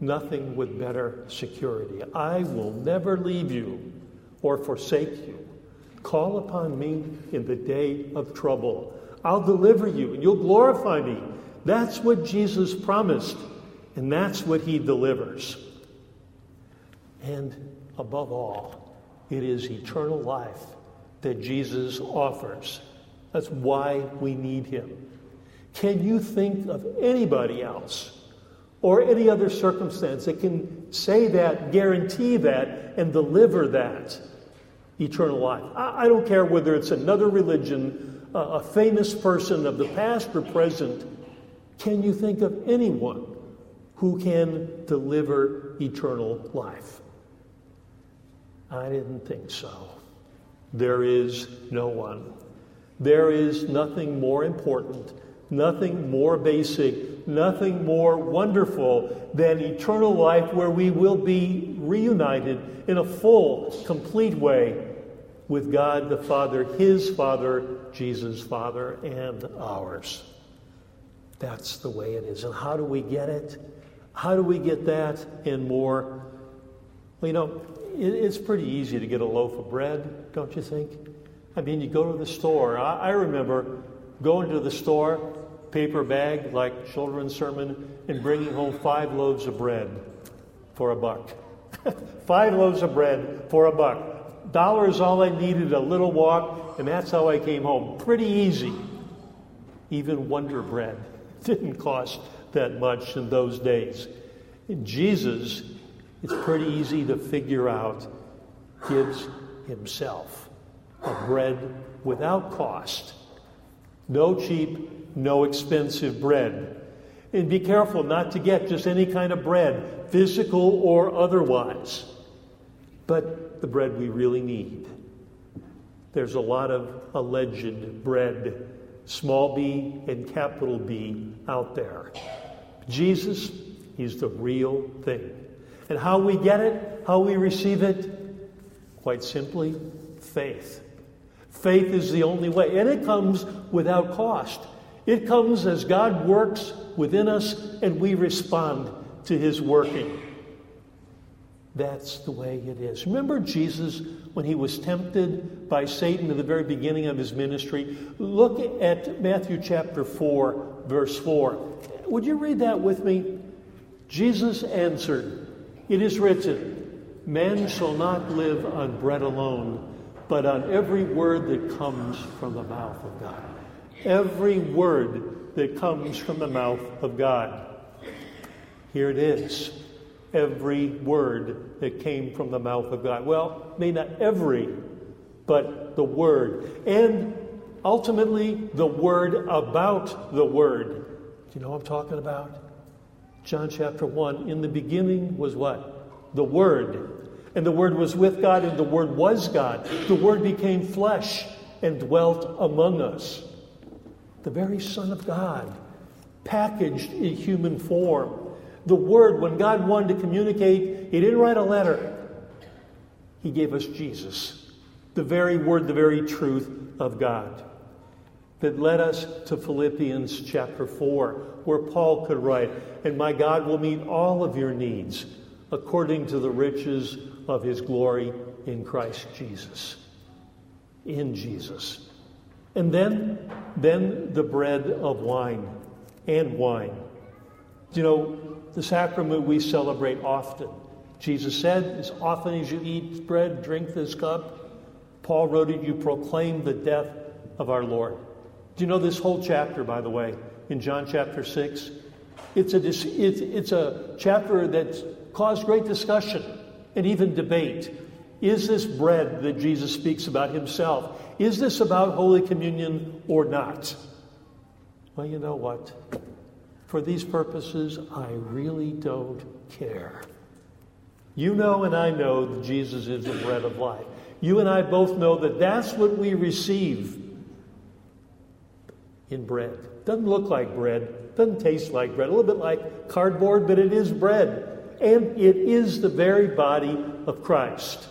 nothing 0.00 0.54
with 0.56 0.78
better 0.78 1.24
security. 1.28 2.02
I 2.14 2.38
will 2.44 2.72
never 2.72 3.16
leave 3.16 3.50
you 3.50 3.92
or 4.42 4.56
forsake 4.58 5.26
you. 5.26 5.46
Call 6.02 6.38
upon 6.38 6.78
me 6.78 7.04
in 7.32 7.44
the 7.44 7.56
day 7.56 8.06
of 8.14 8.32
trouble. 8.32 8.94
I'll 9.24 9.42
deliver 9.42 9.88
you 9.88 10.14
and 10.14 10.22
you'll 10.22 10.36
glorify 10.36 11.00
me. 11.00 11.20
That's 11.64 11.98
what 11.98 12.24
Jesus 12.24 12.74
promised, 12.74 13.36
and 13.96 14.10
that's 14.10 14.46
what 14.46 14.60
he 14.60 14.78
delivers. 14.78 15.56
And 17.22 17.76
above 17.98 18.30
all, 18.30 18.96
it 19.28 19.42
is 19.42 19.68
eternal 19.70 20.20
life 20.20 20.62
that 21.20 21.40
Jesus 21.40 22.00
offers. 22.00 22.80
That's 23.32 23.50
why 23.50 23.98
we 24.20 24.34
need 24.34 24.66
him. 24.66 25.10
Can 25.74 26.04
you 26.04 26.18
think 26.18 26.68
of 26.68 26.86
anybody 27.00 27.62
else 27.62 28.18
or 28.82 29.02
any 29.02 29.28
other 29.28 29.50
circumstance 29.50 30.24
that 30.24 30.40
can 30.40 30.92
say 30.92 31.28
that, 31.28 31.72
guarantee 31.72 32.36
that, 32.38 32.94
and 32.96 33.12
deliver 33.12 33.68
that 33.68 34.18
eternal 34.98 35.38
life? 35.38 35.62
I, 35.76 36.04
I 36.04 36.08
don't 36.08 36.26
care 36.26 36.44
whether 36.44 36.74
it's 36.74 36.90
another 36.90 37.28
religion, 37.28 38.26
uh, 38.34 38.38
a 38.38 38.62
famous 38.62 39.14
person 39.14 39.66
of 39.66 39.78
the 39.78 39.88
past 39.88 40.34
or 40.34 40.42
present. 40.42 41.04
Can 41.78 42.02
you 42.02 42.12
think 42.12 42.40
of 42.40 42.68
anyone 42.68 43.36
who 43.96 44.18
can 44.18 44.84
deliver 44.86 45.76
eternal 45.80 46.50
life? 46.54 47.00
I 48.70 48.88
didn't 48.88 49.26
think 49.26 49.50
so. 49.50 49.88
There 50.72 51.02
is 51.02 51.48
no 51.70 51.88
one. 51.88 52.32
There 53.00 53.30
is 53.30 53.68
nothing 53.68 54.20
more 54.20 54.44
important, 54.44 55.12
nothing 55.50 56.10
more 56.10 56.36
basic, 56.36 57.26
nothing 57.28 57.84
more 57.84 58.16
wonderful 58.16 59.30
than 59.34 59.60
eternal 59.60 60.14
life 60.14 60.52
where 60.52 60.70
we 60.70 60.90
will 60.90 61.16
be 61.16 61.76
reunited 61.78 62.84
in 62.88 62.98
a 62.98 63.04
full, 63.04 63.82
complete 63.86 64.34
way 64.34 64.84
with 65.46 65.72
God 65.72 66.08
the 66.08 66.16
Father, 66.16 66.64
His 66.76 67.10
Father, 67.10 67.78
Jesus' 67.92 68.42
Father, 68.42 68.98
and 69.04 69.44
ours. 69.58 70.24
That's 71.38 71.78
the 71.78 71.90
way 71.90 72.14
it 72.14 72.24
is. 72.24 72.44
And 72.44 72.54
how 72.54 72.76
do 72.76 72.84
we 72.84 73.00
get 73.00 73.28
it? 73.28 73.56
How 74.12 74.34
do 74.34 74.42
we 74.42 74.58
get 74.58 74.84
that 74.86 75.24
and 75.44 75.68
more? 75.68 76.26
Well, 77.20 77.28
you 77.28 77.32
know, 77.32 77.62
it's 77.98 78.38
pretty 78.38 78.64
easy 78.64 78.98
to 78.98 79.06
get 79.06 79.20
a 79.20 79.24
loaf 79.24 79.52
of 79.58 79.70
bread, 79.70 80.32
don't 80.32 80.54
you 80.54 80.62
think? 80.62 80.90
I 81.56 81.60
mean, 81.60 81.80
you 81.80 81.88
go 81.88 82.12
to 82.12 82.18
the 82.18 82.26
store. 82.26 82.78
I, 82.78 82.98
I 82.98 83.08
remember 83.10 83.82
going 84.22 84.50
to 84.50 84.60
the 84.60 84.70
store, 84.70 85.36
paper 85.70 86.04
bag 86.04 86.52
like 86.52 86.92
children's 86.92 87.34
sermon, 87.34 87.98
and 88.08 88.22
bringing 88.22 88.52
home 88.52 88.78
five 88.78 89.12
loaves 89.12 89.46
of 89.46 89.58
bread 89.58 89.90
for 90.74 90.92
a 90.92 90.96
buck. 90.96 91.30
five 92.26 92.54
loaves 92.54 92.82
of 92.82 92.94
bread 92.94 93.46
for 93.50 93.66
a 93.66 93.72
buck. 93.72 94.52
Dollar 94.52 94.88
is 94.88 95.00
all 95.00 95.22
I 95.22 95.28
needed, 95.28 95.72
a 95.72 95.80
little 95.80 96.12
walk, 96.12 96.78
and 96.78 96.88
that's 96.88 97.10
how 97.10 97.28
I 97.28 97.38
came 97.38 97.64
home. 97.64 97.98
Pretty 97.98 98.26
easy. 98.26 98.72
Even 99.90 100.28
Wonder 100.28 100.62
Bread 100.62 100.96
didn't 101.44 101.74
cost 101.74 102.20
that 102.52 102.78
much 102.78 103.16
in 103.16 103.28
those 103.28 103.58
days. 103.58 104.08
Jesus 104.82 105.62
it's 106.22 106.34
pretty 106.44 106.66
easy 106.66 107.04
to 107.06 107.16
figure 107.16 107.68
out, 107.68 108.06
gives 108.88 109.28
himself 109.66 110.48
a 111.02 111.14
bread 111.26 111.84
without 112.04 112.52
cost. 112.52 113.14
No 114.08 114.34
cheap, 114.34 115.16
no 115.16 115.44
expensive 115.44 116.20
bread. 116.20 116.80
And 117.32 117.48
be 117.48 117.60
careful 117.60 118.02
not 118.02 118.32
to 118.32 118.38
get 118.38 118.68
just 118.68 118.86
any 118.86 119.06
kind 119.06 119.32
of 119.32 119.44
bread, 119.44 120.06
physical 120.10 120.80
or 120.82 121.14
otherwise, 121.14 122.04
but 123.06 123.60
the 123.60 123.66
bread 123.66 123.98
we 123.98 124.08
really 124.08 124.40
need. 124.40 124.86
There's 126.14 126.34
a 126.34 126.40
lot 126.40 126.70
of 126.70 127.02
alleged 127.14 128.02
bread, 128.02 128.66
small 129.04 129.54
b 129.54 130.02
and 130.08 130.32
capital 130.32 130.78
B, 130.78 131.32
out 131.48 131.74
there. 131.74 132.12
Jesus, 132.88 133.52
he's 133.96 134.18
the 134.18 134.28
real 134.28 134.90
thing. 135.02 135.47
And 135.88 135.98
how 135.98 136.18
we 136.18 136.36
get 136.36 136.60
it, 136.60 137.04
how 137.06 137.20
we 137.20 137.36
receive 137.36 137.82
it, 137.82 138.10
quite 139.02 139.24
simply, 139.24 139.74
faith. 140.20 140.82
Faith 141.50 141.92
is 141.92 142.12
the 142.12 142.22
only 142.22 142.48
way, 142.48 142.78
and 142.78 142.88
it 142.88 143.04
comes 143.04 143.44
without 143.72 144.12
cost. 144.14 144.60
It 145.06 145.26
comes 145.26 145.64
as 145.64 145.84
God 145.84 146.28
works 146.28 146.74
within 146.98 147.28
us 147.28 147.54
and 147.80 147.98
we 147.98 148.14
respond 148.14 148.90
to 149.24 149.38
his 149.38 149.58
working. 149.58 150.20
That's 151.74 152.18
the 152.18 152.32
way 152.32 152.58
it 152.58 152.78
is. 152.80 153.06
Remember 153.06 153.40
Jesus 153.40 154.02
when 154.34 154.44
he 154.44 154.54
was 154.54 154.78
tempted 154.78 155.66
by 155.68 155.86
Satan 155.86 156.30
at 156.30 156.36
the 156.36 156.42
very 156.42 156.64
beginning 156.64 157.06
of 157.06 157.16
his 157.16 157.32
ministry? 157.32 157.96
Look 158.18 158.82
at 158.82 159.22
Matthew 159.22 159.58
chapter 159.62 160.04
4, 160.04 160.82
verse 160.86 161.18
4. 161.18 161.52
Would 162.06 162.26
you 162.26 162.36
read 162.36 162.58
that 162.58 162.80
with 162.80 163.02
me? 163.02 163.38
Jesus 164.08 164.62
answered, 164.62 165.47
it 165.88 166.02
is 166.02 166.18
written, 166.18 167.22
Man 167.26 167.68
shall 167.68 167.92
not 167.92 168.30
live 168.30 168.64
on 168.64 169.00
bread 169.00 169.22
alone, 169.22 169.94
but 170.28 170.46
on 170.46 170.72
every 170.72 171.04
word 171.04 171.48
that 171.48 171.78
comes 171.78 172.18
from 172.38 172.54
the 172.54 172.62
mouth 172.62 173.02
of 173.04 173.20
God. 173.20 173.42
Every 174.04 174.58
word 174.58 175.54
that 175.54 175.76
comes 175.78 176.18
from 176.18 176.38
the 176.38 176.46
mouth 176.46 176.80
of 177.02 177.18
God. 177.18 177.76
Here 178.92 179.10
it 179.10 179.18
is. 179.18 179.72
Every 180.32 180.88
word 180.88 181.80
that 181.80 182.00
came 182.00 182.34
from 182.34 182.50
the 182.50 182.58
mouth 182.58 182.86
of 182.86 183.02
God. 183.02 183.26
Well, 183.26 183.74
may 183.78 183.92
not 183.92 184.20
every, 184.20 184.68
but 185.46 185.96
the 185.96 186.04
word. 186.04 186.82
And 186.86 187.34
ultimately, 187.84 188.54
the 188.74 188.86
word 188.86 189.48
about 189.48 190.34
the 190.34 190.44
word. 190.44 191.06
Do 191.50 191.58
you 191.58 191.60
know 191.60 191.70
what 191.70 191.80
I'm 191.80 191.86
talking 191.86 192.18
about? 192.18 192.67
John 193.44 193.68
chapter 193.68 194.06
1 194.06 194.48
In 194.48 194.60
the 194.60 194.68
beginning 194.68 195.36
was 195.36 195.56
what? 195.56 196.34
The 196.34 196.44
Word. 196.44 197.28
And 197.54 197.64
the 197.64 197.72
Word 197.72 197.96
was 197.96 198.14
with 198.14 198.40
God, 198.40 198.64
and 198.64 198.78
the 198.78 198.84
Word 198.84 199.16
was 199.16 199.48
God. 199.48 199.86
The 200.06 200.14
Word 200.14 200.42
became 200.42 200.86
flesh 200.86 201.46
and 201.82 201.98
dwelt 201.98 202.56
among 202.60 203.00
us. 203.00 203.42
The 204.42 204.50
very 204.50 204.80
Son 204.80 205.10
of 205.10 205.26
God, 205.26 205.74
packaged 206.44 207.12
in 207.12 207.34
human 207.34 207.78
form. 207.78 208.54
The 208.86 208.94
Word, 208.94 209.40
when 209.40 209.58
God 209.58 209.86
wanted 209.86 210.14
to 210.14 210.20
communicate, 210.20 211.10
He 211.10 211.20
didn't 211.20 211.38
write 211.38 211.56
a 211.56 211.62
letter, 211.62 212.16
He 213.42 213.50
gave 213.50 213.74
us 213.74 213.86
Jesus, 213.86 214.70
the 215.14 215.24
very 215.24 215.56
Word, 215.56 215.86
the 215.86 215.94
very 215.94 216.22
truth 216.22 216.70
of 217.00 217.18
God 217.18 217.64
that 218.60 218.78
led 218.78 219.00
us 219.00 219.26
to 219.46 219.56
Philippians 219.56 220.42
chapter 220.42 220.86
4, 220.86 221.32
where 221.64 221.78
Paul 221.78 222.26
could 222.26 222.38
write, 222.38 222.70
And 223.04 223.16
my 223.16 223.32
God 223.32 223.66
will 223.66 223.78
meet 223.78 224.06
all 224.06 224.42
of 224.42 224.56
your 224.56 224.72
needs 224.72 225.26
according 225.70 226.26
to 226.26 226.38
the 226.38 226.50
riches 226.50 227.18
of 227.46 227.62
his 227.62 227.80
glory 227.80 228.32
in 228.66 228.84
Christ 228.84 229.28
Jesus. 229.34 229.96
In 231.04 231.34
Jesus. 231.34 232.08
And 232.74 232.92
then, 232.92 233.50
then 233.76 234.32
the 234.32 234.42
bread 234.42 234.86
of 234.86 235.20
wine 235.20 235.68
and 236.26 236.54
wine. 236.54 236.96
You 237.92 238.02
know, 238.02 238.60
the 238.74 238.82
sacrament 238.82 239.42
we 239.42 239.60
celebrate 239.60 240.22
often. 240.22 240.68
Jesus 241.18 241.58
said, 241.58 241.84
As 241.98 242.10
often 242.20 242.54
as 242.54 242.70
you 242.70 242.80
eat 242.82 243.26
bread, 243.26 243.62
drink 243.62 243.94
this 243.94 244.14
cup, 244.14 245.22
Paul 245.22 245.48
wrote 245.48 245.70
it, 245.70 245.82
you 245.82 245.94
proclaim 245.94 246.64
the 246.64 246.74
death 246.74 247.08
of 247.58 247.70
our 247.70 247.84
Lord. 247.84 248.18
Do 248.78 248.84
you 248.84 248.88
know 248.88 249.00
this 249.00 249.18
whole 249.18 249.42
chapter, 249.42 249.82
by 249.82 250.00
the 250.00 250.08
way, 250.08 250.36
in 250.68 250.78
John 250.78 251.04
chapter 251.04 251.42
6? 251.42 251.90
It's 252.54 252.74
a, 252.74 252.86
it's, 252.86 253.04
it's 253.04 253.72
a 253.72 254.14
chapter 254.20 254.68
that's 254.68 255.02
caused 255.32 255.66
great 255.66 255.84
discussion 255.84 256.44
and 256.94 257.04
even 257.04 257.34
debate. 257.34 257.92
Is 258.40 258.68
this 258.68 258.84
bread 258.84 259.42
that 259.42 259.58
Jesus 259.58 259.92
speaks 259.92 260.28
about 260.28 260.54
himself? 260.54 261.20
Is 261.40 261.58
this 261.58 261.80
about 261.80 262.14
Holy 262.14 262.40
Communion 262.40 263.20
or 263.26 263.44
not? 263.44 263.96
Well, 265.16 265.26
you 265.26 265.40
know 265.40 265.56
what? 265.56 265.92
For 266.86 267.00
these 267.00 267.24
purposes, 267.24 267.98
I 268.14 268.28
really 268.30 268.92
don't 268.92 269.44
care. 269.70 270.22
You 271.34 271.56
know, 271.56 271.82
and 271.82 271.96
I 271.96 272.10
know 272.10 272.46
that 272.46 272.64
Jesus 272.64 273.08
is 273.08 273.24
the 273.24 273.34
bread 273.44 273.64
of 273.64 273.76
life. 273.78 274.06
You 274.40 274.60
and 274.60 274.68
I 274.68 274.82
both 274.82 275.18
know 275.18 275.36
that 275.38 275.58
that's 275.58 275.94
what 275.94 276.16
we 276.16 276.34
receive 276.34 277.27
in 279.30 279.44
bread. 279.44 279.78
Doesn't 280.04 280.26
look 280.26 280.48
like 280.48 280.74
bread, 280.74 281.34
doesn't 281.36 281.60
taste 281.60 281.92
like 281.92 282.14
bread, 282.16 282.28
a 282.28 282.30
little 282.30 282.44
bit 282.44 282.56
like 282.56 283.08
cardboard, 283.08 283.66
but 283.66 283.78
it 283.78 283.92
is 283.92 284.10
bread. 284.10 284.96
And 285.00 285.38
it 285.38 285.56
is 285.56 286.00
the 286.00 286.08
very 286.08 286.48
body 286.48 286.98
of 287.26 287.42
Christ, 287.42 288.08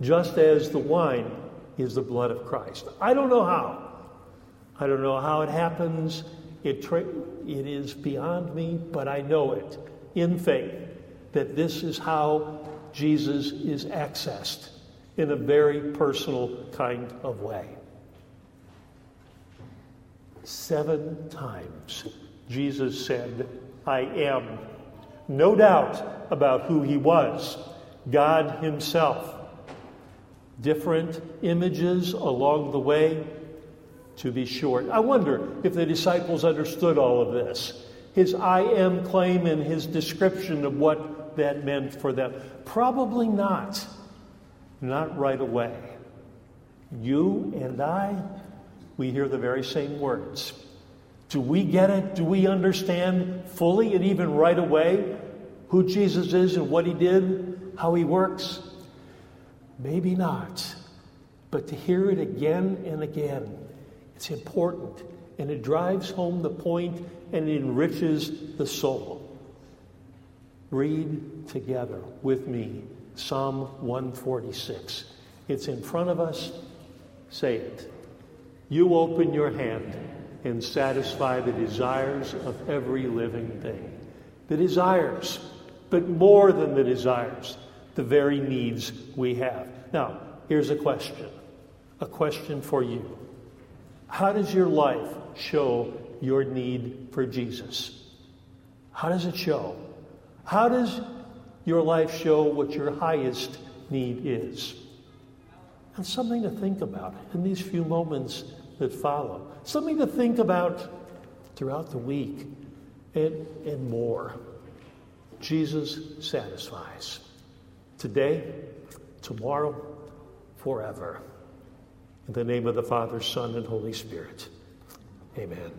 just 0.00 0.36
as 0.38 0.70
the 0.70 0.78
wine 0.78 1.30
is 1.76 1.94
the 1.94 2.02
blood 2.02 2.30
of 2.30 2.44
Christ. 2.44 2.86
I 3.00 3.14
don't 3.14 3.28
know 3.28 3.44
how. 3.44 3.92
I 4.80 4.86
don't 4.86 5.02
know 5.02 5.20
how 5.20 5.42
it 5.42 5.48
happens. 5.48 6.24
It, 6.64 6.82
tra- 6.82 7.04
it 7.46 7.66
is 7.66 7.94
beyond 7.94 8.54
me, 8.54 8.80
but 8.92 9.06
I 9.06 9.20
know 9.20 9.52
it 9.52 9.78
in 10.14 10.38
faith 10.38 10.74
that 11.32 11.54
this 11.54 11.82
is 11.82 11.98
how 11.98 12.66
Jesus 12.92 13.52
is 13.52 13.84
accessed 13.84 14.70
in 15.16 15.30
a 15.30 15.36
very 15.36 15.92
personal 15.92 16.64
kind 16.72 17.12
of 17.22 17.40
way. 17.40 17.68
Seven 20.48 21.28
times 21.28 22.04
Jesus 22.48 23.04
said, 23.04 23.46
I 23.86 24.00
am. 24.00 24.58
No 25.28 25.54
doubt 25.54 26.02
about 26.30 26.62
who 26.62 26.80
he 26.80 26.96
was 26.96 27.58
God 28.10 28.64
Himself. 28.64 29.34
Different 30.62 31.20
images 31.42 32.14
along 32.14 32.70
the 32.70 32.78
way, 32.78 33.26
to 34.16 34.32
be 34.32 34.46
short. 34.46 34.88
I 34.88 35.00
wonder 35.00 35.52
if 35.64 35.74
the 35.74 35.84
disciples 35.84 36.46
understood 36.46 36.96
all 36.96 37.20
of 37.20 37.34
this. 37.34 37.84
His 38.14 38.34
I 38.34 38.62
am 38.62 39.04
claim 39.04 39.44
and 39.44 39.62
his 39.62 39.84
description 39.84 40.64
of 40.64 40.78
what 40.78 41.36
that 41.36 41.66
meant 41.66 41.94
for 42.00 42.14
them. 42.14 42.32
Probably 42.64 43.28
not. 43.28 43.86
Not 44.80 45.16
right 45.18 45.42
away. 45.42 45.76
You 47.02 47.52
and 47.54 47.82
I, 47.82 48.16
we 48.98 49.12
hear 49.12 49.28
the 49.28 49.38
very 49.38 49.64
same 49.64 49.98
words. 49.98 50.52
Do 51.30 51.40
we 51.40 51.64
get 51.64 51.88
it? 51.88 52.16
Do 52.16 52.24
we 52.24 52.46
understand 52.46 53.44
fully 53.46 53.94
and 53.94 54.04
even 54.04 54.34
right 54.34 54.58
away 54.58 55.16
who 55.68 55.86
Jesus 55.86 56.32
is 56.32 56.56
and 56.56 56.68
what 56.68 56.84
he 56.84 56.94
did, 56.94 57.74
how 57.78 57.94
he 57.94 58.04
works? 58.04 58.60
Maybe 59.78 60.14
not. 60.14 60.74
But 61.50 61.68
to 61.68 61.76
hear 61.76 62.10
it 62.10 62.18
again 62.18 62.82
and 62.86 63.02
again, 63.02 63.56
it's 64.16 64.30
important 64.30 65.02
and 65.38 65.50
it 65.50 65.62
drives 65.62 66.10
home 66.10 66.42
the 66.42 66.50
point 66.50 67.06
and 67.32 67.48
it 67.48 67.56
enriches 67.58 68.56
the 68.56 68.66
soul. 68.66 69.24
Read 70.70 71.48
together 71.48 72.00
with 72.22 72.48
me 72.48 72.82
Psalm 73.14 73.60
146. 73.80 75.04
It's 75.46 75.68
in 75.68 75.82
front 75.82 76.10
of 76.10 76.20
us. 76.20 76.50
Say 77.30 77.56
it. 77.56 77.92
You 78.68 78.94
open 78.94 79.32
your 79.32 79.50
hand 79.50 79.94
and 80.44 80.62
satisfy 80.62 81.40
the 81.40 81.52
desires 81.52 82.34
of 82.34 82.68
every 82.68 83.06
living 83.06 83.60
thing. 83.60 83.98
The 84.48 84.56
desires, 84.56 85.38
but 85.90 86.08
more 86.08 86.52
than 86.52 86.74
the 86.74 86.84
desires, 86.84 87.56
the 87.94 88.02
very 88.02 88.40
needs 88.40 88.92
we 89.16 89.34
have. 89.36 89.68
Now, 89.92 90.20
here's 90.48 90.70
a 90.70 90.76
question 90.76 91.26
a 92.00 92.06
question 92.06 92.62
for 92.62 92.82
you. 92.82 93.18
How 94.06 94.32
does 94.32 94.54
your 94.54 94.68
life 94.68 95.16
show 95.36 95.92
your 96.20 96.44
need 96.44 97.08
for 97.12 97.26
Jesus? 97.26 98.04
How 98.92 99.08
does 99.08 99.26
it 99.26 99.36
show? 99.36 99.76
How 100.44 100.68
does 100.68 101.00
your 101.64 101.82
life 101.82 102.14
show 102.14 102.44
what 102.44 102.70
your 102.70 102.92
highest 102.92 103.58
need 103.90 104.22
is? 104.24 104.74
And 105.96 106.06
something 106.06 106.42
to 106.42 106.50
think 106.50 106.80
about 106.80 107.14
in 107.34 107.42
these 107.42 107.60
few 107.60 107.84
moments 107.84 108.44
that 108.78 108.92
follow. 108.92 109.50
Something 109.64 109.98
to 109.98 110.06
think 110.06 110.38
about 110.38 110.88
throughout 111.56 111.90
the 111.90 111.98
week 111.98 112.46
and, 113.14 113.46
and 113.66 113.90
more. 113.90 114.34
Jesus 115.40 115.98
satisfies. 116.20 117.20
Today, 117.98 118.52
tomorrow, 119.22 119.96
forever. 120.56 121.20
In 122.26 122.34
the 122.34 122.44
name 122.44 122.66
of 122.66 122.74
the 122.74 122.82
Father, 122.82 123.20
Son, 123.20 123.54
and 123.54 123.66
Holy 123.66 123.92
Spirit. 123.92 124.48
Amen. 125.36 125.72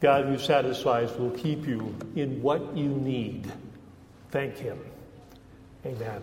God 0.00 0.26
who 0.26 0.38
satisfies 0.38 1.16
will 1.16 1.30
keep 1.30 1.66
you 1.66 1.94
in 2.14 2.42
what 2.42 2.76
you 2.76 2.88
need. 2.88 3.50
Thank 4.30 4.56
Him. 4.56 4.78
Amen. 5.84 6.22